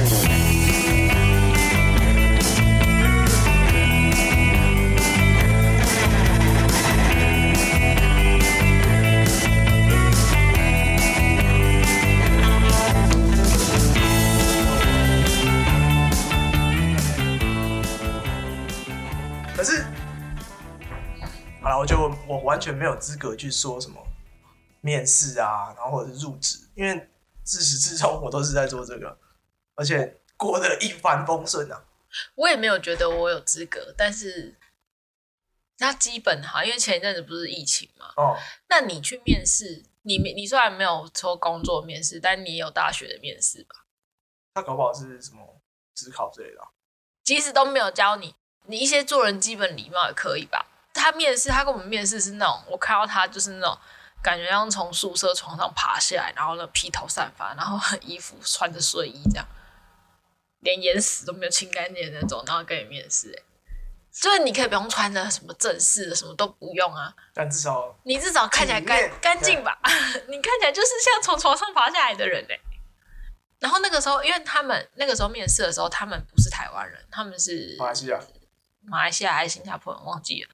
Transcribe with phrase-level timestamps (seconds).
[0.00, 0.06] 可
[19.62, 19.84] 是，
[21.60, 24.00] 好了，我就我完全没有资格去说什么
[24.80, 27.06] 面试啊，然后或者是入职，因为
[27.42, 29.18] 自始至终我都是在做这个，
[29.80, 31.82] 而且过得一帆风顺啊。
[32.34, 34.58] 我也没有觉得我有资格，但是
[35.78, 38.36] 那基本哈，因为前一阵子不是疫情嘛，哦，
[38.68, 43.86] 那你去面试，你你虽然没有说工作面试，但你也有大学的面试吧？
[44.52, 45.62] 他搞不好是什么
[45.94, 46.68] 职考之类的啊、
[47.24, 48.34] 即使都没有教你，
[48.66, 50.66] 你一些做人基本礼貌也可以吧？
[50.92, 53.78] 他面试，他跟我们面试是那种，我看到他就是那种
[54.20, 59.46] 感觉像从宿舍床上爬下来，然后呢披头散发，然后 衣服穿着睡衣这样，
[60.60, 63.42] 连眼屎都没有清干净的那种，然后跟你面试、欸，
[64.12, 69.78] 就是你可以不用穿的什么正式的，什么都不用啊，但至少你至少看起来干干净吧？
[70.28, 72.58] 你看起来就是像从床上爬下来的人哎、
[73.58, 78.20] 然后那个时候，因为他们那个时候面试的时候，他们不是台湾人，他们是马来西亚
[78.82, 80.50] 马来西亚还是新加坡人，忘记了。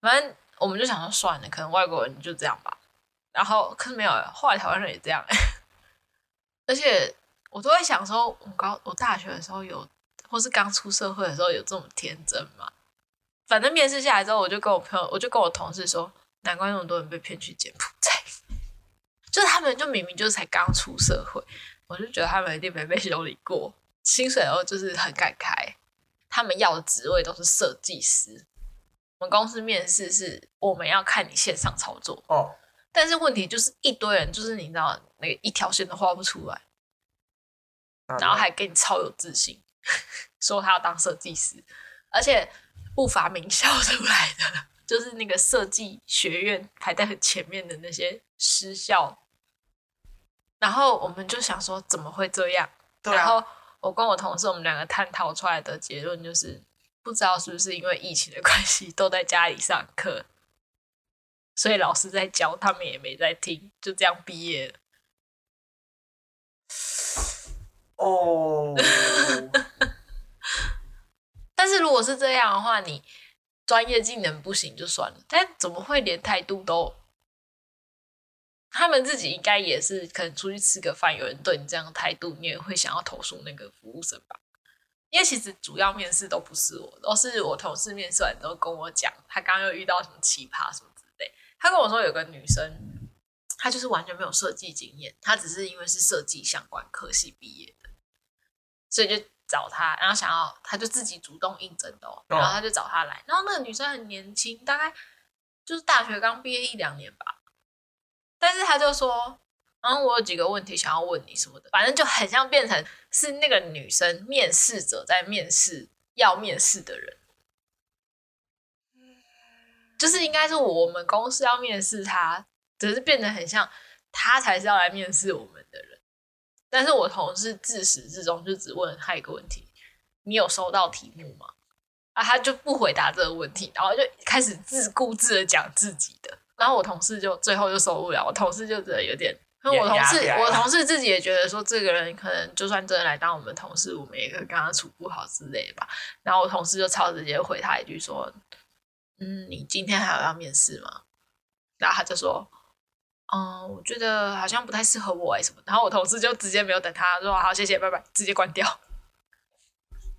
[0.00, 2.78] 反正我们就想说算了，可能外国人就这样吧。
[3.32, 5.24] 然后可是没有，后来台湾人也这样。
[6.66, 7.14] 而且
[7.54, 9.88] 我都会想说，我高我大学的时候有，
[10.28, 12.68] 或是刚出社会的时候有这么天真吗？
[13.46, 16.10] 反正面试下来之后，我就跟我朋友，我就跟我同事说，
[16.40, 18.10] 难怪那么多人被骗去柬埔寨，
[19.30, 21.40] 就是他们就明明就是才刚出社会，
[21.86, 25.76] 我就觉得他们一定没被修理过，薪水哦就是很敢开，
[26.28, 28.44] 他们要的职位都是设计师。
[29.18, 32.50] 我们公司面试是我们要看你线上操作，哦，
[32.90, 36.73] 但是问题就是一堆人就是你知道那个一条线都画不出来，那
[38.06, 39.62] 然后还给你超有自信，
[40.40, 41.64] 说他要当设计师，
[42.10, 42.50] 而且
[42.94, 49.20] 不乏名校出来的，就是那个设计学院排在很前面的那些师校。
[50.58, 52.66] 然后我们就想说怎么会这样？
[53.02, 53.44] 啊，然后
[53.80, 56.62] 我跟我同事，我们两个探讨出来的结论就是，
[57.02, 60.24] 不知道是不是因为疫情的关系，都在家里上课，
[61.54, 64.78] 所以老师在教，他们也没在听，就这样毕业了。
[67.96, 68.74] 哦，
[71.54, 73.02] 但是如果是这样的话，你
[73.66, 76.94] 专业技能不行就算了，但怎么会连态度都？
[78.70, 84.40] 他们自己应该也是可能出去吃个饭，有人对你这样的态度，你也会想要投诉那个服务生吧？
[85.10, 91.32] 因为其实主要面试都不是我，都是我同事面试完都跟我讲，他刚刚又遇到什么奇葩什么之类。
[91.56, 92.68] 他跟我说有个女生，
[93.64, 97.88] 她就是完全没有设计经验，他只是因为是设计相关科系毕业的，
[98.90, 104.92] 所以就找他，然后想要，他就自己主动应征的、哦，然后他就找他来，然后那个女生很年轻，大概
[105.64, 107.40] 就是大学刚毕业一两年吧，
[108.38, 109.40] 但是他就说，
[109.80, 117.16] 嗯，我有几个问题想要问你什么的，反正就很像变成是那个女生面试者在面试要面试的人，
[119.98, 122.46] 就是应该是我们公司要面试他，
[122.78, 123.68] 只是变得很像
[124.12, 126.00] 他才是要来面试我们的人。
[126.70, 129.68] 但是我同事自始至终就只问他一个问题：
[130.24, 131.46] 你有收到题目吗？
[132.14, 136.38] 啊，他就不回答这个问题，然后就开始自顾自的讲自己的。
[136.56, 145.88] 然后我同事就最后就受不了，我同事就觉得有点，因为我同事我同事自己也觉得说，这个人可能就算真的来当我们同事，我们也可以跟他处不好之类的吧。
[146.22, 148.32] 然后我同事就超直接回他一句说
[149.18, 151.02] ：“嗯，你今天还有要面试吗？”
[151.78, 152.48] 然后他就说
[153.32, 158.66] ：“嗯，我觉得好像不太适合我哎什么。”然后我同事就直接没有等他说：“好，谢谢，拜拜，直接关掉。”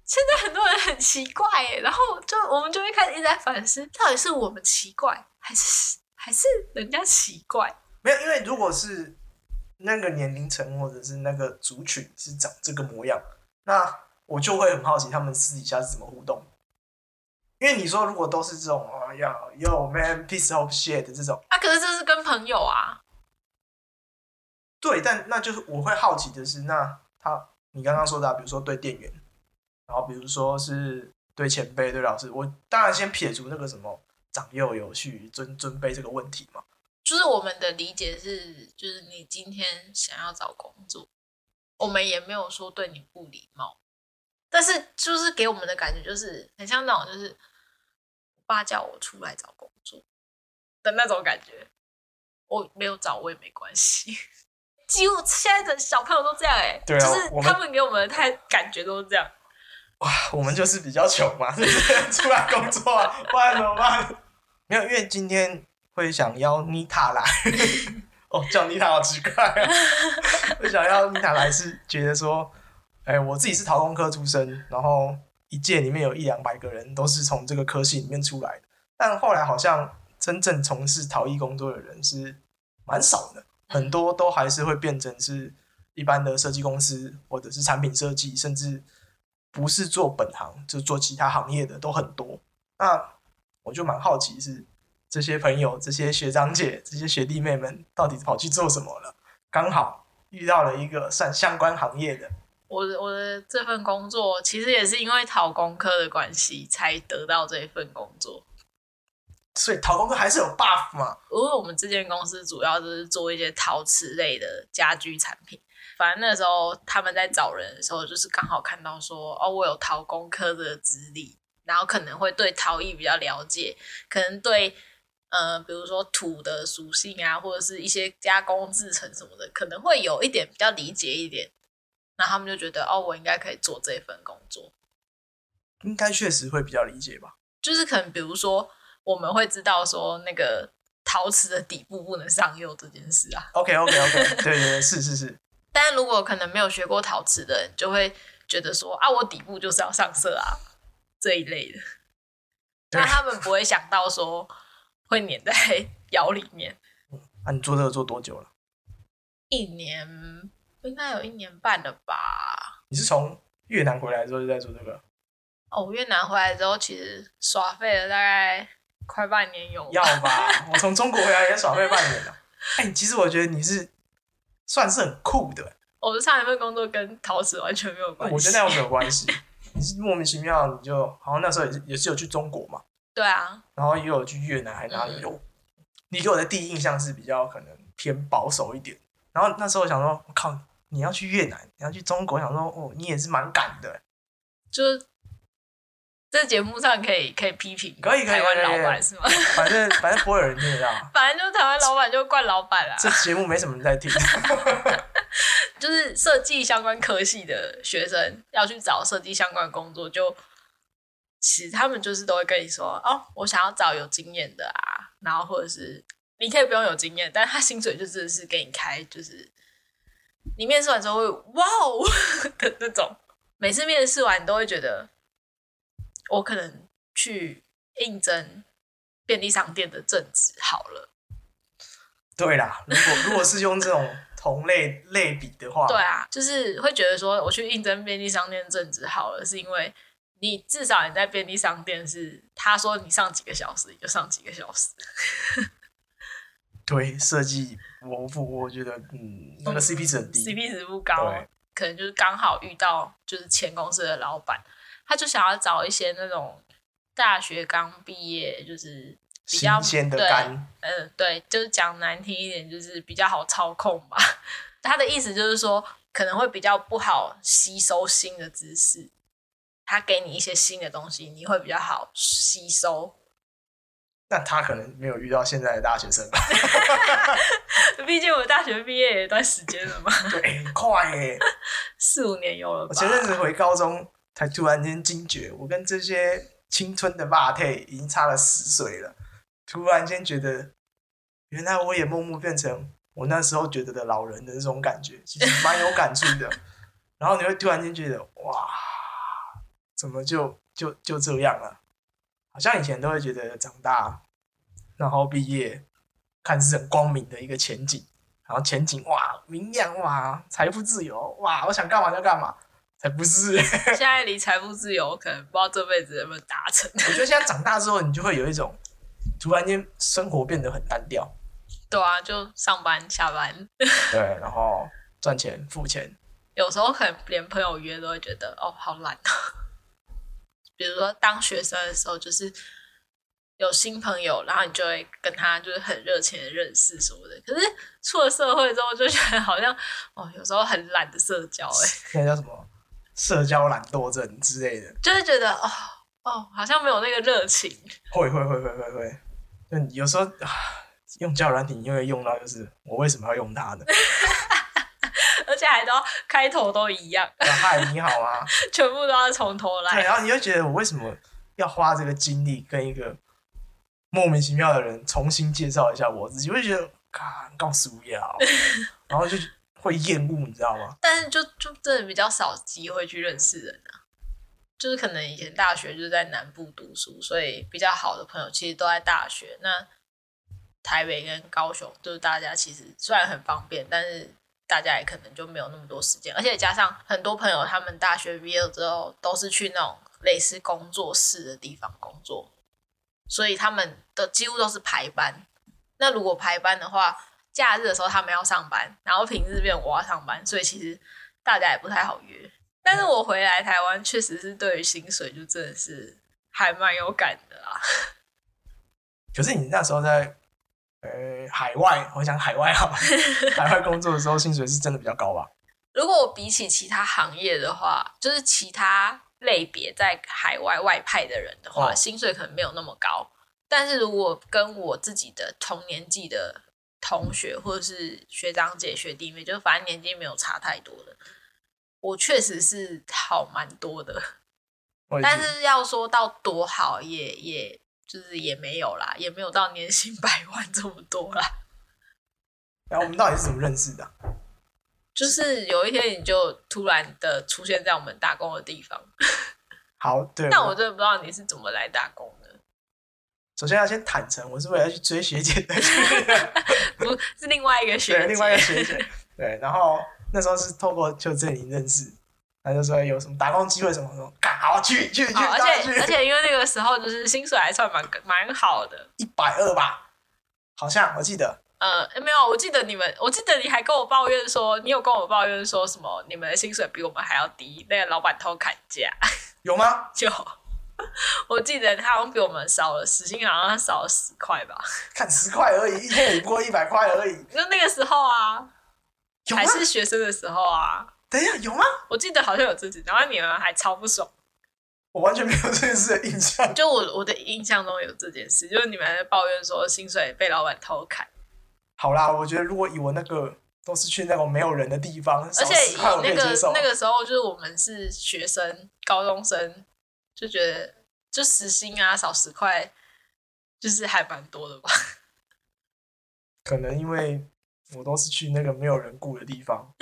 [0.06, 7.76] 现在很多人很奇怪哎，然后就我们就会开始一直在反思，到底是我们奇怪，还是还是人家奇怪？
[8.04, 9.18] 没有，因为如果是
[9.78, 13.20] 那个年龄层或者是那个族群是长这个模样，
[13.64, 13.84] 那
[14.28, 16.46] 我就会很好奇他们私底下是怎么互动。
[17.60, 23.02] 因为你说如果都是这种啊呀，yo man piece of shit 这种，啊，可是这是跟朋友啊，
[24.82, 29.12] 对，但那就是我会好奇的是，那他你刚刚说的、啊，比如说对店员，
[29.88, 36.64] 然后比如说是对前辈、对老师，我当然先撇除那个什么长幼有序、尊尊卑这个问题嘛。
[37.04, 41.08] 就是我们的理解是，就是你今天想要找工作，
[41.78, 43.78] 我们也没有说对你不礼貌，
[44.56, 47.28] 但是就是给我们的感觉就是很像那种就是
[48.38, 50.02] 我爸叫我出来找工作
[50.82, 51.68] 的那种感觉，
[52.48, 54.18] 我没有找我也没关系，
[54.88, 59.30] 几乎现在的小朋友都这样哎、对啊就是他们给我们的太感觉都是这样。
[59.98, 62.14] 哇，我们就是比较穷嘛，就是？
[62.14, 64.16] 出来工作啊，不然怎么办？
[64.68, 67.22] 没有，因为今天会想邀妮塔来，
[68.32, 69.68] 哦，叫妮塔好奇怪啊！
[70.60, 72.50] 会想要妮塔来是觉得说，
[73.06, 75.16] 哎、我自己是陶工科出身，然后
[75.50, 78.64] 一届里面有一两百个人都是从这个科系里面出来的，
[78.98, 82.42] 但后来好像真正从事陶艺工作的人是
[82.84, 85.54] 蛮少的，很多都还是会变成是
[85.94, 88.84] 一般的设计公司或者是产品设计，甚至
[89.52, 92.40] 不是做本行，就做其他行业的都很多。
[92.80, 93.14] 那
[93.64, 94.66] 我就蛮好奇是
[95.08, 99.16] 这些朋友、这些学长姐、这些学弟妹们到底跑去做什么了？
[99.52, 102.30] 刚好遇到了一个算相关行业的，
[102.68, 108.46] 我的我的这份工作其实也是因为考工科的关系才得到这一份工作。
[109.58, 111.18] 所以陶工科还是有 buff 嘛？
[111.32, 115.62] 因为我们这间公司主要就是做一些陶瓷类的家居产品。
[115.98, 123.78] 反正那时候他们在找人的时候，就是刚好看到说，哦，我有陶工科的资历，然后可能会对陶艺比较了解，
[124.10, 124.76] 可能对
[125.30, 131.50] 呃，比如说土的属性啊，或者是一些加工制成什么的，可能会有一点比较理解一点。
[132.18, 134.74] 那他们就觉得，哦，我应该可以做这份工作。
[135.84, 137.36] 应该确实会比较理解吧？
[137.62, 138.72] 就是可能比如说，
[139.04, 140.72] 我们会知道说那个
[141.04, 143.50] 陶瓷的底部不能上釉这件事啊。
[143.54, 145.40] OK OK OK， 对对对，是是是，
[145.72, 148.16] 但如果可能没有学过陶瓷的人，就会
[148.48, 150.58] 觉得说啊，我底部就是要上色啊
[151.20, 151.80] 这一类的。
[152.92, 154.48] 那他们不会想到说
[155.08, 155.54] 会粘在
[156.12, 156.78] 窑里面。
[157.46, 158.52] 那、你做这个做多久了？
[159.50, 160.50] 一年
[160.88, 162.16] 应该有一年半了吧？
[162.90, 165.02] 你是从越南回来之后就在做这个？
[165.70, 168.68] 哦，我越南回来之后，其实耍废了大概
[169.06, 170.30] 快半年有要吧。
[170.72, 172.36] 我从中国回来也耍废半年了。
[172.78, 173.90] 哎、其实我觉得你是
[174.66, 178.34] 算是很酷的，我的上一份工作跟陶瓷完全没有关系。
[178.34, 179.28] 我觉得那又没 有关系。
[179.74, 182.82] 你是莫名其妙，你就好像那时候也是也是有去中国嘛，
[183.14, 185.40] 对啊，然后也有去越南，还哪里有？
[186.10, 188.98] 你给我的第一印象是比较可能偏保守一点。
[189.34, 190.58] 然后那时候我想说，我靠，
[190.96, 194.02] 你要去越南，你要去中国，我想说哦，你也是蛮敢的。
[194.72, 195.06] 就是
[196.32, 199.24] 在节目上可以可以批评可以可以台湾老板是吗？
[199.56, 202.96] 反正反正 不会有人听得到，反正就是台湾老板就怪老板啦。
[202.98, 204.10] 这节目没什么人在听。
[205.78, 210.36] 就是设计相关科系的学生要去找设计相关工作，就
[211.42, 216.04] 其实他们就是都会跟你说，哦，我想要找有经验的啊，然后或者是
[216.40, 219.52] 你可以不用有经验，但是他薪水就真的是给你开，就是
[220.58, 222.04] 你面试完之后会哇哦
[222.58, 223.16] 的那种，
[223.58, 225.10] 每次面试完你都会觉得，
[226.30, 227.64] 我可能去
[228.02, 228.64] 应征
[229.26, 231.10] 便利商店的正职好了。
[232.38, 239.94] 对啦，如果如果是用这种同类类比的话，对啊，就是会觉得说，我去应征便利商店正职好了，是因为
[240.40, 244.90] 你至少你在便利商店是他说你上几个小时，你就上几个小时。
[246.86, 250.44] 对设计，我我我觉得嗯，那个 CP 值很低。
[250.44, 254.64] ，CP 值不高对，可能就是刚好遇到就是前公司的老板，
[255.08, 256.62] 他就想要找一些那种
[257.16, 259.18] 大学刚毕业，就是
[259.50, 264.18] 比较新鲜的对肝，嗯，对，就是讲难听一点，就是比较好操控吧。
[264.84, 265.84] 他的意思就是说，
[266.14, 269.10] 可能会比较不好吸收新的知识。
[269.88, 273.16] 他给你一些新的东西，你会比较好吸收。
[274.36, 276.38] 但他可能没有遇到现在的大学生吧？
[278.06, 281.40] 毕竟我大学毕业也一段时间了嘛， 对，很快耶！
[281.98, 282.90] 四五年有了吧。
[282.90, 289.16] 我前阵子回高中，才突然间惊觉，我跟这些青春的霸退已经差了十岁了。
[289.66, 290.72] 突然间觉得，
[291.50, 296.50] 原来我也默默变成我那时候觉得的老人的这种感觉，其实蛮有感触的。
[297.18, 298.68] 然后你会突然间觉得，哇，
[299.96, 301.80] 怎么就就就这样了？
[302.52, 304.22] 好像以前都会觉得长大，
[304.98, 305.86] 然后毕业，
[306.44, 308.06] 看似很光明的一个前景，
[308.48, 312.56] 然后前景哇明亮哇财富自由哇，我想干嘛就干嘛，
[312.98, 313.58] 才不是。
[313.96, 316.90] 现在离财富自由，可能不知道这辈子有没有达成。
[316.96, 318.76] 我觉得现在长大之后，你就会有一种
[319.40, 321.30] 突然间生活变得很单调，
[321.90, 323.68] 对啊，就上班下班，
[324.12, 324.88] 对，然后
[325.20, 326.16] 赚钱付钱，
[326.56, 329.32] 有时候可能连朋友约都会觉得哦，好懒啊。
[330.78, 332.52] 比如说当学生的时候，就是
[333.58, 337.40] 有新朋友，然后你就会跟他就是很热情的认识什么的。
[337.46, 337.66] 可是
[338.04, 339.74] 出了社会之后，就觉得好像
[340.14, 342.68] 哦，有时候很懒的社交、欸， 那叫什么
[343.16, 345.70] 社交懒惰症之类的，就是觉得哦
[346.24, 347.72] 哦，好像没有那个热情。
[348.12, 349.20] 会会会会会会，
[349.72, 350.52] 就你有时候啊，
[351.20, 353.86] 用交友软体，因为用到就是我为什么要用它呢？
[355.48, 355.92] 而且还都
[356.28, 358.44] 开头都一样，嗨，你好啊，
[358.74, 361.16] 全部都要从头来对，然后你就觉得我为什么
[361.56, 363.16] 要花这个精力跟一个
[364.16, 368.38] 莫名其妙的人重新介绍一下我自己，我就觉得，啊，告诉要，
[369.10, 369.38] 然后就
[369.82, 370.96] 会厌恶，你知道吗？
[371.02, 374.08] 但是就就真的比较少机会去认识人啊。
[374.78, 379.58] 就是可能以前大学就是在南部读书，所以比较好的朋友其实都在大学。
[379.62, 379.70] 那
[380.84, 384.34] 台北跟高雄，就是大家其实虽然很方便，但是
[384.68, 392.52] 大家也可能就没有那么多时间，而且加上很多朋友他们大学毕业了之后都是去那种类似工作室的地方工作，
[393.28, 395.46] 所以他们的几乎都是排班。
[395.98, 397.18] 那如果排班的话，
[397.54, 401.00] 假日的时候他们要上班，然后平日变我要上班，所以其实
[401.44, 402.52] 大家也不太好约。
[402.84, 406.18] 但是我回来台湾，确实是对于薪水就真的是
[406.52, 407.80] 还蛮有感的啦。
[409.34, 410.38] 可是你那时候在
[411.02, 411.10] 呃
[411.52, 412.96] 海外，我想海外好了，
[413.56, 415.50] 海外工作的时候，薪水是真的比较高吧？
[415.94, 423.32] 如果我比起其他行业的话，就是其他类别在海外外派的人的话，哦薪水可能没有那么高。
[423.68, 426.62] 但是如果跟我自己的同年纪的
[427.02, 431.18] 同学或者是学长姐、学弟妹，就反正年纪没有差太多的，
[432.00, 434.22] 我确实是好蛮多的。
[435.22, 441.42] 但是要说到多好也，也就是也没有啦，也没有到年薪百万这么多啦。
[442.90, 444.12] 然后我们到底是怎么认识的啊、
[445.16, 449.02] 就是有一天你就突然的出现在我们打工的地方，
[449.98, 452.50] 好，对，那我真的不知道你是怎么来打工的，
[453.58, 455.74] 首先要先坦诚，我是为了去追学姐的。
[456.98, 459.06] 不是另外一个学姐，对，另外一个学姐，
[459.38, 460.00] 对，然后
[460.34, 462.12] 那时候是透过就这里认识，
[462.64, 470.12] 他就说有什么打工机会什么什么，干好去去去，哦，而且而且因为那个时候就是薪水还算蛮蛮好的，一百二吧，
[470.78, 479.08] 好像我记得呃，没有，我记得你们，我记得你还跟我抱怨说，你有跟我抱怨说什么，你们的薪水比我们还要低，那个老板偷砍价，
[479.62, 480.10] 有吗？
[480.16, 480.28] 就
[481.48, 484.76] 我记得他好像比我们少了时薪，好像少了十块吧，
[485.14, 488.68] 看十块而已，一天也不过一百块而已，就那个时候啊，
[489.56, 489.64] 还？
[489.64, 491.84] 是学生的时候啊，等一下有吗？
[492.10, 494.28] 我记得好像有这次，然后你们还超不爽。
[495.12, 496.74] 我完全没有这件事的印象。
[496.74, 501.26] 就我我的印象中有这件事，就是你们还在抱怨说薪水被老板偷砍，
[501.96, 506.60] 好啦，我觉得如果以我那个都是去那种没有人的地方，而且以10块我可那个以。
[506.74, 509.86] 那个时候就是我们是学生、高中生，
[510.36, 510.94] 就觉得
[511.32, 512.92] 就时薪啊少十块，
[513.80, 514.90] 就是还蛮多的吧。
[516.64, 517.48] 可能因为
[517.96, 519.94] 我都是去那个没有人顾的地方，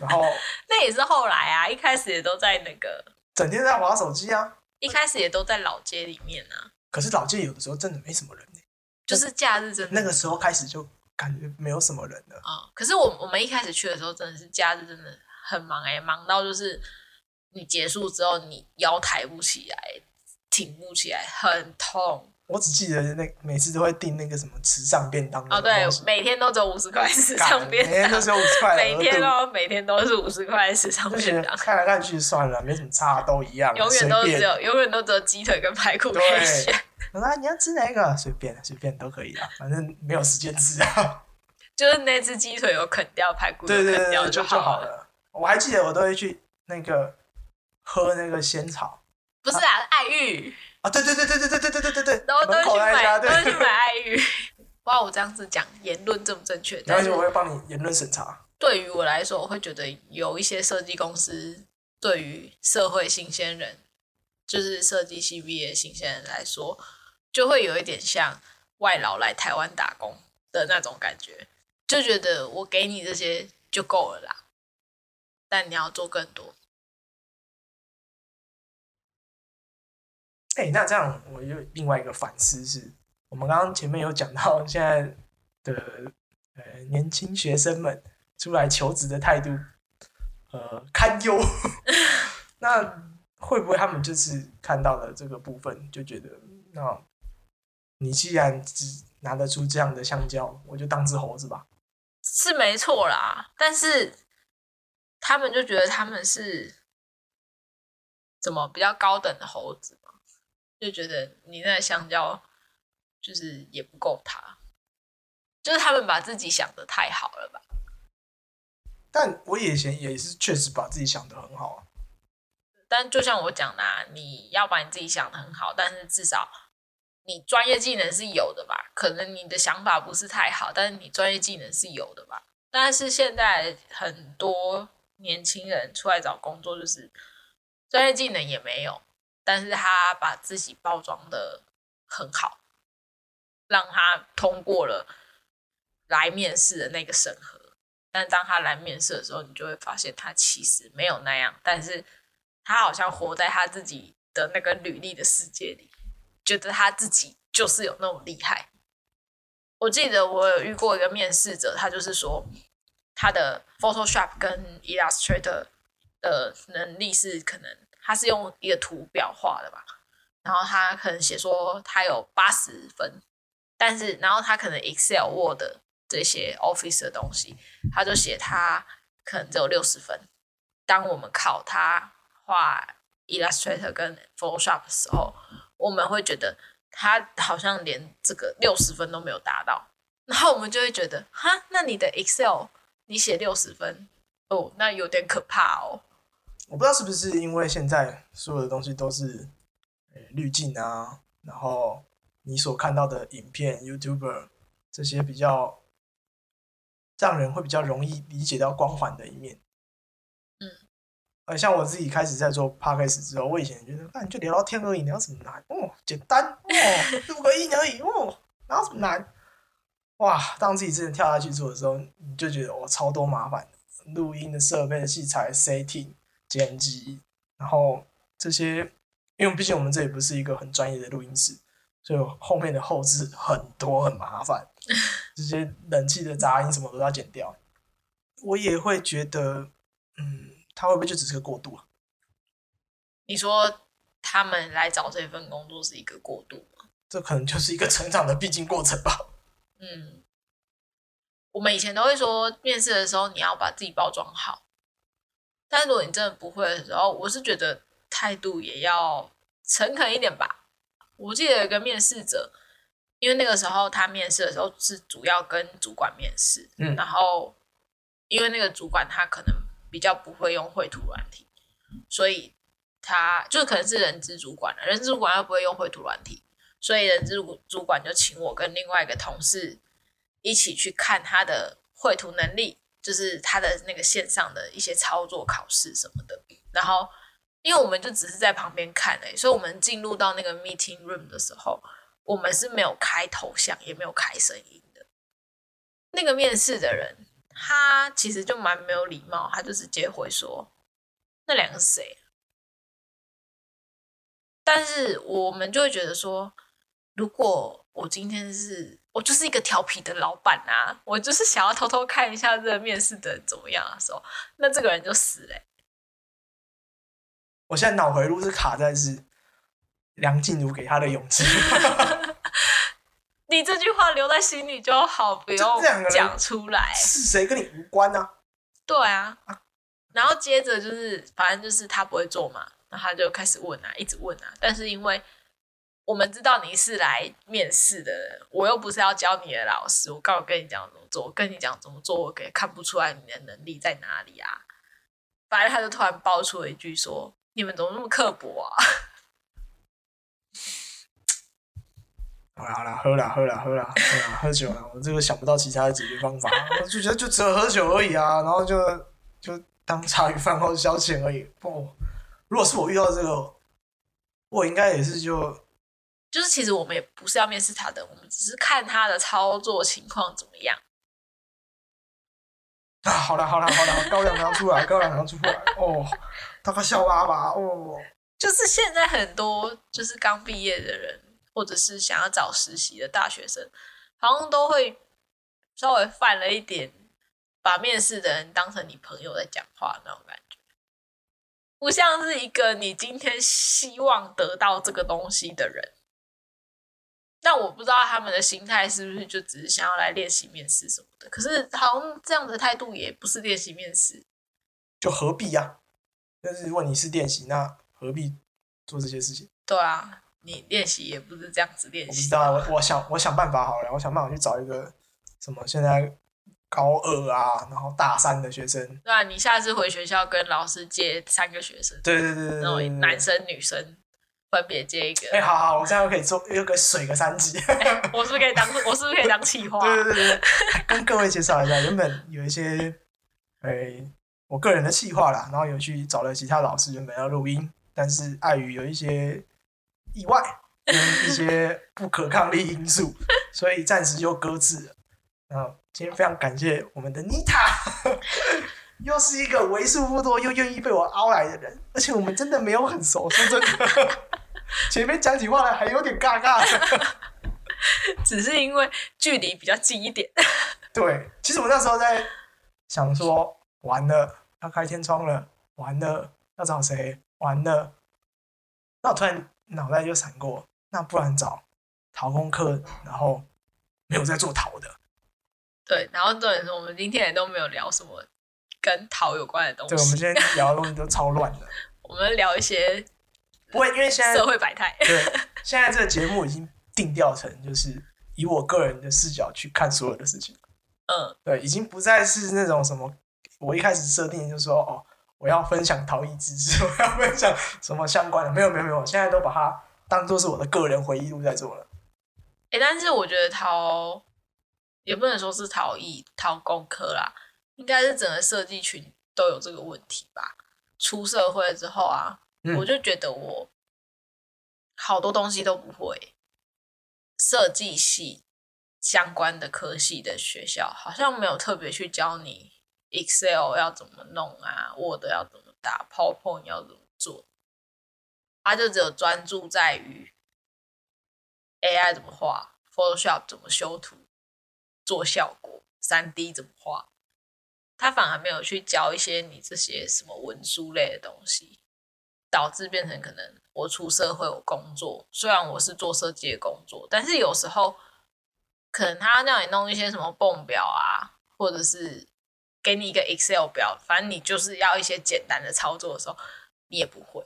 [0.00, 0.22] 然后
[0.68, 3.04] 那也是后来啊，一开始也都在那个，
[3.36, 4.58] 整天在玩手机啊。
[4.78, 8.60] 一开始也都在老街里面啊，可是老街有的时候真的没什么人呢、
[9.06, 10.86] 就是假日真的那个时候开始就
[11.16, 12.36] 感觉没有什么人了。
[12.44, 15.04] 啊、可是我我们一开始去的时候，真的是假日真的
[15.48, 16.80] 很忙哎、忙到就是
[17.54, 19.76] 你结束之后，你腰抬不起来，
[20.50, 22.32] 挺不起来，很痛。
[22.48, 25.72] 我只记得那每次都会订那个什么时尚便当哦，对
[26.04, 34.08] 每天都只有五十块时干尚便当每天都只，有五十块 每天度，哦，每天都是五十块时尚便当，看来看去算了，没什么差，都一样， 永远。
[34.08, 36.72] 都只有永远都只有鸡腿跟排骨可以选，
[37.12, 38.16] 我说啊你要吃哪个？
[38.16, 41.22] 随便随便都可以啊，反正没有时间吃啊。
[41.76, 45.08] 就是那只鸡腿有啃掉，排骨有啃掉就就好了。
[45.32, 47.14] 我还记得我都会去那个
[47.82, 49.02] 喝那个仙草
[49.42, 54.18] 不是啊，爱玉，啊，对对对对对对对对对对对，然后都去买，都会去买爱玉。
[54.84, 56.76] 哇，我这样子讲言论正不正确？
[56.76, 58.46] 然但是我会帮你言论审查。
[58.58, 61.62] 对于我来说，我会觉得有一些设计公司
[62.00, 63.76] 对于社会新鲜人，
[64.46, 66.78] 就是设计系毕业的新鲜人来说，
[67.36, 68.40] 就会有一点像
[68.78, 70.16] 外劳来台湾打工
[70.50, 71.46] 的那种感觉，
[71.86, 74.46] 就觉得我给你这些就够了啦，
[75.46, 76.54] 但你要做更多。
[80.54, 82.94] 哎、那这样我有另外一个反思是，
[83.28, 85.02] 我们刚刚前面有讲到现在
[85.62, 86.10] 的
[86.54, 88.02] 呃年轻学生们
[88.38, 89.50] 出来求职的态度，
[90.52, 91.38] 呃堪忧。
[92.60, 96.30] 那会不会他们就是看到了这个部分，就觉得
[96.72, 96.98] 那
[97.98, 101.66] 你既然只拿得出这样的香蕉，我就当只猴子吧？
[102.22, 104.14] 是没错啦，但是
[105.20, 106.74] 他们就觉得他们是
[108.40, 110.10] 怎么比较高等的猴子嘛，
[110.78, 112.42] 就觉得你那个香蕉
[113.20, 114.58] 就是也不够他，
[115.62, 117.62] 就是他们把自己想的太好了吧？
[119.10, 121.86] 但我以前也是确实把自己想的很好啊。
[122.88, 126.48] 但就像我讲的、啊，你要把你自己想的很好，但是至少
[127.26, 128.90] 你专业技能是有的吧？
[128.94, 132.44] 可能你的想法不是太好，但是你专业技能是有的吧？
[132.70, 137.10] 但是现在很多年轻人出来找工作，就是
[137.90, 139.02] 专业技能也没有，
[139.44, 141.62] 但是他把自己包装的
[142.06, 142.60] 很好，
[143.66, 145.06] 让他通过了
[146.06, 147.60] 来面试的那个审核。
[148.12, 152.04] 但当他来面试的时候，你就会发现他其实没有那样，但是
[152.64, 155.90] 他好像活在他自己的那个履历的世界里，
[156.46, 158.70] 觉得他自己就是有那么厉害。
[159.78, 162.46] 我记得我有遇过一个面试者，他就是说
[163.14, 165.66] 他的 Photoshop 跟 Illustrator
[166.22, 169.84] 的能力是可能他是用一个图表画的吧，
[170.42, 173.20] 然后他可能写说他有八十分，
[173.76, 175.62] 但是然后他可能 Excel、Word
[176.08, 177.56] 这些 Office 的东西，
[177.92, 178.86] 他就写他
[179.24, 180.18] 可能只有六十分。
[180.86, 185.34] 当我们考他画 Illustrator 跟 Photoshop 的时候，
[185.86, 186.56] 我们会觉得。
[186.98, 189.86] 他好像连这个六十分都没有达到，
[190.24, 192.68] 然后我们就会觉得，哈，那你的 Excel
[193.04, 194.08] 你写六十分，
[194.48, 196.00] 哦，那有点可怕哦。
[196.68, 199.46] 我不知道是不是因为现在所有的东西都是
[200.30, 202.02] 滤镜啊，然后
[202.44, 204.48] 你所看到的影片、YouTuber
[204.90, 205.82] 这些比较
[207.18, 209.60] 让人会比较容易理解到光环的一面。
[211.46, 215.54] 呃，像我自己开始在做 podcast 之后，我以前觉得，那你就聊聊天而已，聊什么难？
[215.68, 216.58] 哦，简单哦，
[217.28, 218.36] 录个音而已哦，
[218.68, 219.32] 哪有什么难？
[220.16, 223.64] 哇，当自己真的跳下去做的时候，你就觉得哇，超多麻烦，
[224.06, 226.14] 录音的设备、的器材、setting、
[226.48, 227.20] 剪辑，
[227.56, 228.04] 然后
[228.36, 228.78] 这些，
[229.36, 231.56] 因为毕竟我们这里不是一个很专业的录音室，
[232.02, 234.66] 所以后面的后置很多很麻烦，
[235.36, 237.54] 这些冷气的杂音什么都要剪掉。
[238.42, 239.70] 我也会觉得，
[240.18, 240.55] 嗯。
[240.76, 241.86] 他会不会就只是个过渡啊？
[243.24, 243.80] 你说
[244.20, 246.84] 他们来找这份工作是一个过渡吗？
[247.08, 249.30] 这可能就是一个成长的必经过程吧。
[249.80, 250.22] 嗯，
[251.52, 254.66] 我们以前都会说，面试的时候你要把自己包装好。
[255.66, 259.32] 但是如果你真的不会的时候，我是觉得态度也要
[259.64, 260.66] 诚恳一点吧。
[261.16, 262.52] 我记得有一个面试者，
[263.18, 267.56] 因为那个时候他面试的时候是主要跟主管面试，嗯，然后
[268.28, 269.65] 因为那个主管他可能。
[269.96, 271.46] 比较不会用绘图软体，
[272.10, 272.54] 所以
[273.00, 274.84] 他就可能是人资主管了。
[274.84, 276.44] 人资主管又不会用绘图软体，
[276.78, 279.78] 所以人资主管就请我跟另外一个同事
[280.42, 286.44] 一起去看他的绘图能力，就是他的那个线上的一些操作考试什么的。
[286.74, 287.08] 然后，
[287.62, 291.82] 因为我们就只是在旁边看诶，所以我们进入到那个 meeting room 的时候，
[292.22, 295.06] 我们是没有开头像，也没有开声音的。
[296.10, 297.16] 那个面试的人。
[297.58, 300.70] 他其实就蛮没有礼貌，他就直接回说
[301.48, 302.18] ：“那两个谁？”
[304.62, 306.52] 但是我们就会觉得说，
[307.14, 314.22] 如果我今天是我就是一个调皮的老板啊，我就是想要偷偷看一下这个面试的人怎么样的时候，
[314.56, 315.62] 那这个人就死了。
[317.68, 319.24] 我现在脑回路是卡在是
[320.14, 321.42] 梁静茹给他的勇气。
[323.48, 326.92] 你这句话留在心里就好，不用讲出来。
[326.94, 328.28] 是谁跟你无关呢？
[328.84, 329.36] 对啊，
[330.12, 334.52] 然后接着就是，反正就是他不会做嘛，然后他就开始问啊，一直问啊。
[334.58, 335.22] 但是因为
[336.04, 344.62] 我们知道你是来面试的人，我又不是要教你的老师，我刚好跟你讲怎么做，跟你讲怎么做，我给看不出来你的能力在哪里啊。
[345.48, 348.74] 反正他就突然爆出了一句说：“你们怎么那么刻薄啊？”
[352.58, 354.90] 好了好了，喝了喝了喝了喝了喝酒了。
[354.94, 358.40] 我这个想不到其他的解决方法，我就觉得就只有喝酒而已啊。
[358.40, 358.78] 然后就
[359.40, 361.42] 就当茶余饭后消遣而已。
[361.60, 361.86] 不，
[362.48, 363.54] 如果是我遇到这个，
[364.48, 365.66] 我应该也是就
[366.30, 370.78] 就是其实我们也不是要面试他的，我们只是看他的操作情况怎么样。
[373.02, 376.02] 啊，好了好了好了，高粱糖出来， 高粱糖出来哦，
[376.64, 377.98] 他快笑爸爸哦。
[378.38, 381.22] 就是现在很多就是刚毕业的人。
[381.56, 383.70] 或者是想要找实习的大学生，
[384.18, 385.00] 好像都会
[385.74, 386.92] 稍微犯了一点，
[387.62, 390.58] 把面试的人当成你朋友在讲话那种感觉，
[391.78, 395.94] 不像是一个你今天希望得到这个东西的人。
[397.40, 401.30] 但我不知道他们的心态是不是就只是想要来练习面试什么的。
[401.30, 404.26] 可是好像这样的态度也不是练习面试，
[405.00, 405.80] 就何必呀？
[406.42, 408.36] 但是如果你是练习，那何必
[408.86, 409.48] 做这些事情？
[409.64, 410.24] 对啊。
[410.46, 412.10] 你练习也不是这样子练习。
[412.10, 414.92] 我不知道，我我想我想办法好了，我想办法去找一个
[415.40, 416.12] 什么现在
[416.68, 418.86] 高二啊，然后大三的学生。
[419.02, 422.00] 对啊，你下次回学校跟老师借三个学生。
[422.04, 423.96] 对对对对，那种男生女生，
[424.52, 425.28] 分别接一个。
[425.32, 427.58] 哎、好好，我这样可以做，又可以水个三集。
[428.14, 428.68] 我是不是可以当？
[428.86, 429.80] 我是不是可以当企划？
[429.80, 430.40] 对对对对，
[430.86, 432.94] 跟各位介绍一下，原本有一些，
[433.62, 434.08] 诶、
[434.46, 439.42] 我个人的企划啦，然后有去找了其他老师，原本要录音，但是碍于有一些
[440.16, 440.42] 意外
[440.86, 443.14] 跟一些不可抗力因素，
[443.52, 444.94] 所以暂时就搁置了。
[445.48, 447.60] 那今天非常感谢我们的妮塔，
[449.04, 454.18] 又是一个为数不多又愿意被我凹来的人，而且我们真的没有很熟，说真的，
[454.90, 457.06] 前面讲起话来还有点尬尬的。
[458.24, 460.28] 只是因为距离比较近一点。
[460.94, 462.24] 对，其实我那时候在
[462.88, 467.92] 想说，完了要开天窗了，完了要找谁，完了，
[469.02, 471.64] 那我突然脑袋就闪过，那不然找
[472.12, 473.42] 陶工课，然后
[474.06, 474.88] 没有在做陶的，
[475.84, 478.24] 对，然后重点是我们今天也都没有聊什么
[478.80, 481.66] 跟桃有关的东西对，我们，今天 聊的东西都超乱的，
[482.02, 483.04] 我们聊一些
[483.70, 484.96] 不会，因为现在社会百态。
[485.00, 485.24] 对
[485.64, 488.00] 现在这个节目已经定调成就是
[488.36, 490.56] 以我个人的视角去看所有的事情。
[491.06, 493.12] 嗯，对，已经不再是那种什么，
[493.58, 495.04] 我一开始设定就说哦，
[495.46, 501.86] 我要分享陶艺知识，我要分享什么相关的，没有没有没有，我现在都把它当做是我的个人回忆录在做了。
[502.70, 504.24] 哎、但是我觉得陶
[505.04, 507.32] 也不能说是陶艺、陶工科啦，
[507.76, 510.56] 应该是整个设计群都有这个问题吧。
[510.98, 513.70] 出社会之后啊，嗯我就觉得我
[514.96, 516.34] 好多东西都不会，
[517.38, 518.42] 设计系
[519.00, 522.72] 相关的科系的学校好像没有特别去教你
[523.10, 527.46] Excel 要怎么弄啊，Word 要怎么打，PowerPoint 要怎么做，
[528.62, 530.34] 他就只有专注在于
[531.80, 534.16] AI 怎么画，Photoshop 怎么修图、
[535.04, 537.08] 做效果、三 D 怎么画，
[537.96, 541.78] 他反而没有去教一些你这些什么文书类的东西，
[542.50, 547.96] 导致变成可能我出社会我工作，虽然我是做设计的工作，但是有时候
[548.90, 552.26] 可能他让你弄一些什么泵表啊，或者是
[552.86, 556.36] 给你一个 Excel 表，反正你就是要一些简单的操作的时候，
[556.86, 557.44] 你也不会。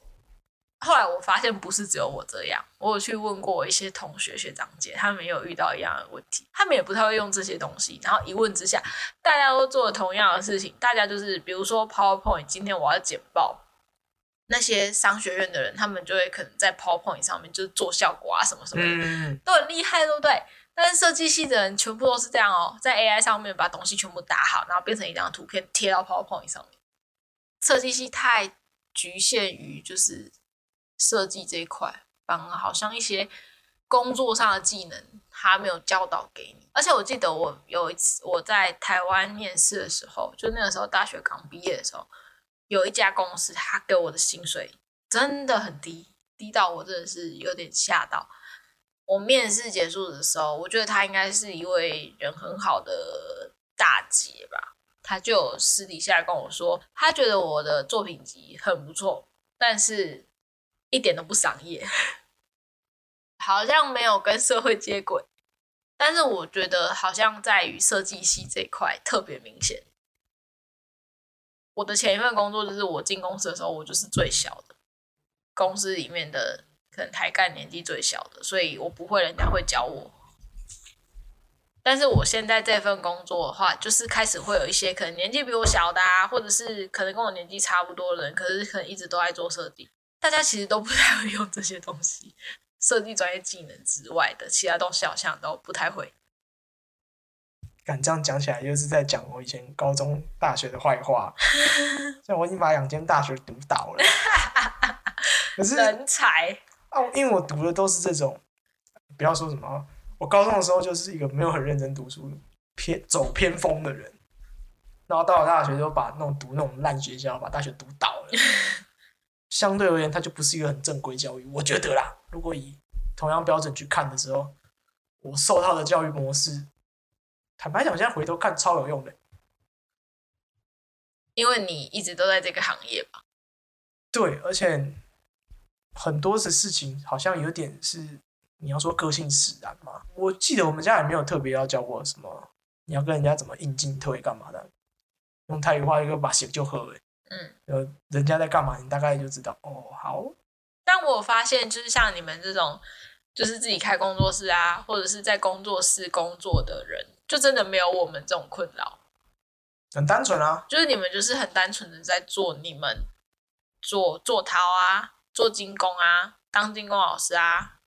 [0.81, 7.99] 后来我发现不是只有我这样，我有去问过我一些同学学长姐，他们也有遇到一样的问题，他们也不太会用这些东西。
[8.03, 8.83] 然后一问之下，
[9.23, 13.65] 大家都做同样的事情，大家就是比如说 PowerPoint，今天我要简报，
[14.49, 20.43] 那些商学院的人，他们就会可能在 PowerPoint 上面就是做效果啊什么什么的，嗯，都很厉害，对不对？
[20.83, 26.79] 但是设计系的人全部都是这样哦，在 AI 上面把东西全部打好，然后变成一张图片贴到 PowerPoint 上面。
[27.61, 28.57] 设计系太
[28.95, 30.33] 局限于就是
[30.97, 33.29] 设计这一块，反而好像一些
[33.87, 36.71] 工作上的技能他没有教导给你。
[36.73, 42.09] 而且我记得我有一次我在台湾面试的时候，就那个时候大学刚毕业的时候，
[42.69, 44.73] 有一家公司他给我的薪水
[45.11, 48.27] 真的很低，低到我真的是有点吓到。
[49.11, 54.77] 我面试结束的时候，我觉得他应该是一位人很好的大姐吧。
[55.03, 60.29] 他就私底下跟我说，他觉得我的作品集很不错，但是
[60.91, 61.85] 一点都不商业，
[63.45, 65.25] 好像没有跟社会接轨。
[65.97, 69.83] 但是我觉得好像在于设计系这一块特别明显。
[71.75, 74.77] 我的前一份工作就是我进公司的时候，我就是最小的，
[75.53, 76.67] 公司里面的
[77.01, 80.13] 可能台干年纪最小的，所以我不会，人家会教我。
[81.83, 89.89] 但是我现在这份工作的话，就是开始会有一些可能年纪比我小的啊，或者是可能跟我年纪差不多的人，可是可能一直都在做设计，
[90.21, 92.37] 大家其实都不太会用这些东西。
[92.79, 96.13] 设计专业技能之外的其他东西好像都不太会。
[97.83, 101.33] 敢这样讲起来，又是在讲我以前高中、大学的坏话。
[102.23, 104.05] 像我已经把两间大学读倒了，
[105.57, 106.57] 可是人才，
[106.91, 108.41] 啊，因为我读的都是这种，
[109.17, 109.87] 不要说什么，
[110.19, 112.31] 我高中的时候就是一个没有很认真读书、
[112.77, 114.13] 偏走偏锋的人，
[115.07, 118.29] 然后到了大学就把那种读那种烂学校，把大学读倒了。
[119.49, 122.19] 相对而言，它就不是一个很正规教育，我觉得啦。
[122.31, 122.79] 如果以
[123.17, 124.55] 同样标准去看的时候，
[125.21, 126.69] 我受到的教育模式，
[127.57, 129.15] 坦白讲，现在回头看超有用的。
[131.35, 133.25] 因为你一直都在这个行业吧？
[134.11, 134.95] 对，而且
[135.95, 138.21] 很多的事情好像有点是
[138.59, 140.03] 你要说个性使然嘛。
[140.15, 142.51] 我记得我们家也没有特别要教过什么，
[142.85, 144.71] 你要跟人家怎么应进退干嘛的，
[145.49, 146.99] 用泰语话一个把血就喝了。
[147.31, 149.57] 嗯，呃，人家在干嘛，你大概就知道。
[149.63, 150.25] 哦，好，
[150.85, 152.81] 但我发现，就是像你们这种，
[153.33, 158.99] 就是自己开工作室啊，或者是在工作室工作的人，就真的没有我们这种困扰。
[159.95, 160.67] 很单纯啊。
[160.69, 163.07] 就是你们就是很单纯的在做你们
[163.81, 167.81] 做做陶啊，做精工啊，当精工老师啊，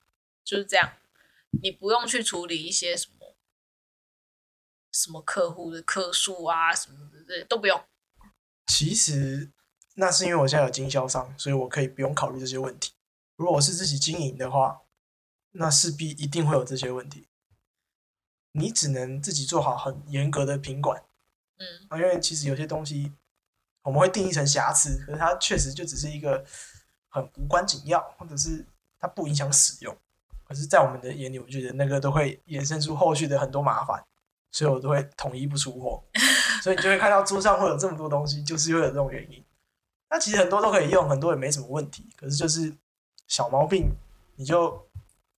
[0.44, 0.98] 就是这样，
[1.62, 3.36] 你不用去处理一些什么
[4.92, 7.84] 什么客户的客数啊什么的，这都不用。
[8.68, 9.52] 其实
[9.96, 12.94] 那是因为我现在有经销商，所以我可以不用考虑这些问题。
[13.36, 14.82] 如果我是自己经营的话，
[15.52, 17.28] 那势必一定会有这些问题。
[18.54, 21.04] 你只能自己做好很严格的品管
[21.58, 23.12] 嗯，啊，因为其实有些东西
[23.82, 26.46] 我们会定义成瑕疵，可是它确实就只是一个
[27.14, 28.66] 很无关紧要，或者是
[29.00, 29.96] 它不影响使用。
[30.44, 34.04] 可是，在我们的眼里，我觉得那个都会衍生出后续的很多麻烦，
[34.52, 36.04] 所以我都会统一不出货。
[36.64, 39.44] 所以你就会看到桌上会有这么多东西，就是会有这种原因。
[40.10, 42.74] 那其实很多都可以用，很多也没什么问题，可是就是
[43.28, 43.92] 小毛病，
[44.38, 44.88] 你就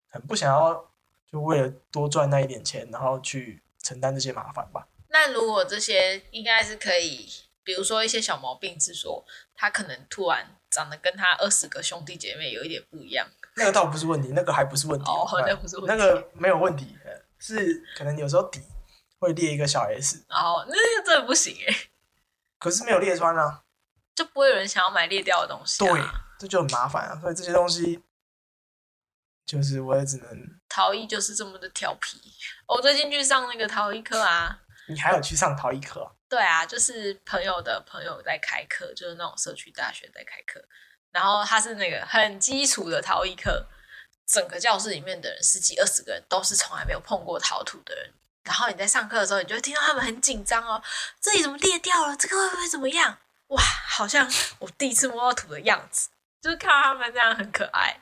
[0.08, 0.84] 很不想要，
[1.30, 4.87] 就为了多赚那一点钱，然后去承担这些麻烦吧。
[5.08, 7.28] 那如果这些应该是可以，
[7.64, 9.24] 比如说一些小毛病，是说
[9.55, 13.27] 他可能突然长得跟他二十个兄弟姐妹有一点不一样。
[13.57, 18.61] 那个倒不是问题，那个还不是问题哦哎那不是问题那个没有问题，呃是可能有时候底
[19.18, 21.74] 会裂一个小 S，哦那个真的不行哎，
[22.59, 23.62] 可是没有裂穿啊。
[24.14, 25.92] 就不会有人想要买裂掉的东西、啊。
[25.92, 26.00] 对，
[26.38, 27.18] 这就很麻烦啊。
[27.20, 28.00] 所以这些东西，
[29.44, 32.16] 就是我也只能，陶艺就是这么的调皮。
[32.68, 40.60] 我最近去上那个陶艺课啊，你还有去上陶艺课啊、对啊，就是朋友的朋友在开课，就是那种社区大学在开课，
[41.12, 43.64] 然后他是那个很基础的陶艺课，
[44.26, 48.12] 整个教室里面的人十几二十个人都是从来没有碰过陶土的人。
[48.42, 50.82] 然后你在上课的时候，你就会听到他们很紧张哦，
[51.20, 52.16] 这里怎么裂掉了？
[52.16, 53.16] 这个会不会怎么样？
[53.50, 56.08] 哇，好像我第一次摸到土的样子，
[56.42, 58.00] 就是看到他们这样很可爱。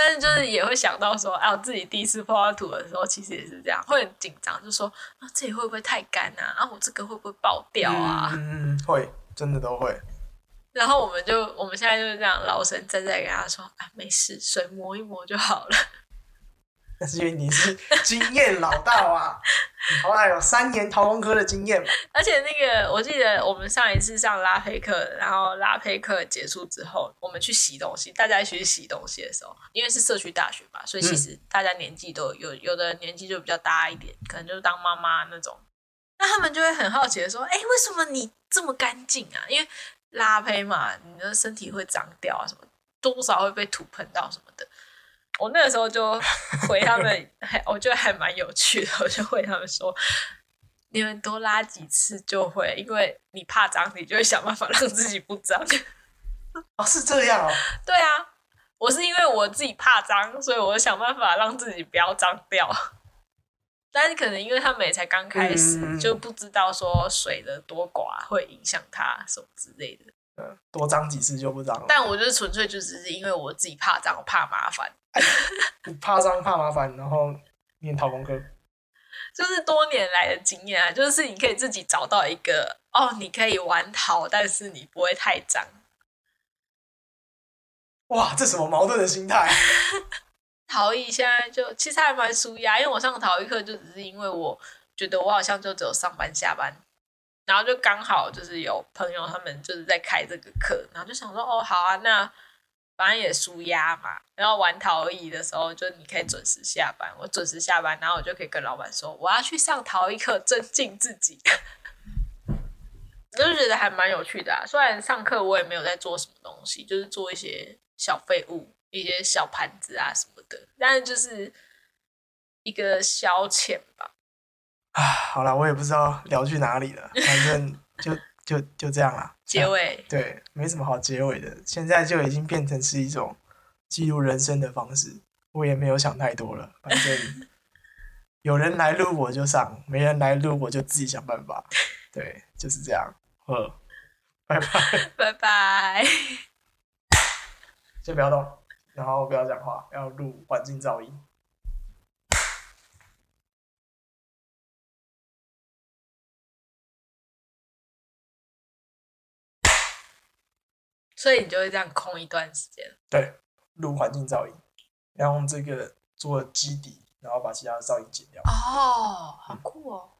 [0.00, 4.86] 但是就是也会想到说，啊，我自己第一次碰到土的时候，其实也是这样，会很紧张，就说
[5.18, 6.54] 啊，这里会不会太干啊？
[6.56, 8.30] 啊，我这个会不会爆掉啊？
[8.32, 9.92] 嗯嗯嗯，会，真的都会。
[10.72, 15.76] 然后我们就我们现在就是这样，老神在在跟他说啊，没事，水磨一磨就好了。
[17.00, 19.40] 那是因为你是经验老道啊，
[19.90, 21.88] 你好歹有三年陶工科的经验嘛。
[22.12, 35.56] 而且那个，我记得我们上一次上拉胚课，然后拉胚课结束之后，我们去洗东西，大家一起去洗东西的时候，因为是社区大学嘛，所以其实大家年纪都有，有的年纪就比较大一点，可能就是当妈妈那种。
[36.18, 39.46] 那他们就会很好奇的说：“哎，为什么你这么干净啊？
[39.48, 39.68] 因为
[40.10, 42.62] 拉胚嘛，你的身体会脏掉啊，什么
[43.00, 44.66] 多少会被土喷到什么的。”
[45.38, 46.20] 我那个时候就
[46.68, 49.94] 回他们，还我觉得还蛮有趣的，我就回他们说
[50.90, 55.58] ：“你们多拉几次就会，因为你怕脏，你就会想办法让自己不脏。
[56.76, 57.52] 哦，是这样哦。
[57.86, 58.08] 对啊，
[58.78, 62.68] 我是因为我自己怕脏，所以我想办法让自己不要脏掉。
[63.90, 70.12] 但是可能因为他们也才刚开始，嗯就不知道说水的多寡会影响它什么之类的。
[70.38, 71.84] 嗯，多脏几次就不脏了。
[71.88, 74.92] 但我就是纯粹就只是因为我自己怕脏，我怕麻烦。
[75.84, 77.34] 你怕脏怕麻烦，然后
[77.80, 78.32] 念陶工科，
[79.34, 85.66] 就是多年来的经验啊，就是你可以自己找到一个哦，你可以玩陶，但是你不会太脏。
[88.08, 89.50] 哇，这什么矛盾的心态？
[90.68, 94.58] 陶艺现在就其实还蛮舒压，因为我上陶艺课就只是因为我
[94.94, 96.74] 觉得我好像就只有上班下班，
[97.48, 102.30] 然后就刚好就是有朋友他们就是在开这个课，然后就想说哦好啊，那
[102.94, 104.20] 反正也舒压嘛。
[104.34, 111.40] 然后玩陶艺的时候，就你可以准时下班，我准时下班，然后我就可以跟老板说我要去上陶艺课，增进自己。
[113.38, 121.50] 我就觉得还蛮有趣的啊，虽然上课我也没有在做什么东西，就是做一些小废物、一些小盘子啊什么的，但是就是
[122.62, 124.14] 一个消遣吧。
[124.98, 128.12] 啊，好了，我也不知道聊去哪里了，反正就
[128.44, 129.36] 就就这样啦。
[129.44, 133.36] 结尾对，没什么好结尾的，现在就已经变成是一种
[133.88, 135.22] 记录人生的方式。
[135.52, 137.16] 我也没有想太多了，反正
[138.42, 141.64] 有人来录我就上，没人来录我就自己想办法。
[142.12, 143.14] 对，就是这样。
[143.46, 143.72] 呃，
[144.48, 144.66] 拜拜，
[145.16, 146.04] 拜拜。
[148.02, 148.44] 先不要动，
[148.94, 151.20] 然后不要讲话，要录环境噪音。
[161.18, 162.84] 所以你就会这样空一段时间。
[163.10, 163.34] 对，
[163.74, 164.54] 录环境噪音，
[165.14, 168.40] 要用这个做基底，然后把其他的噪音剪掉。
[168.44, 170.12] 哦，好酷哦！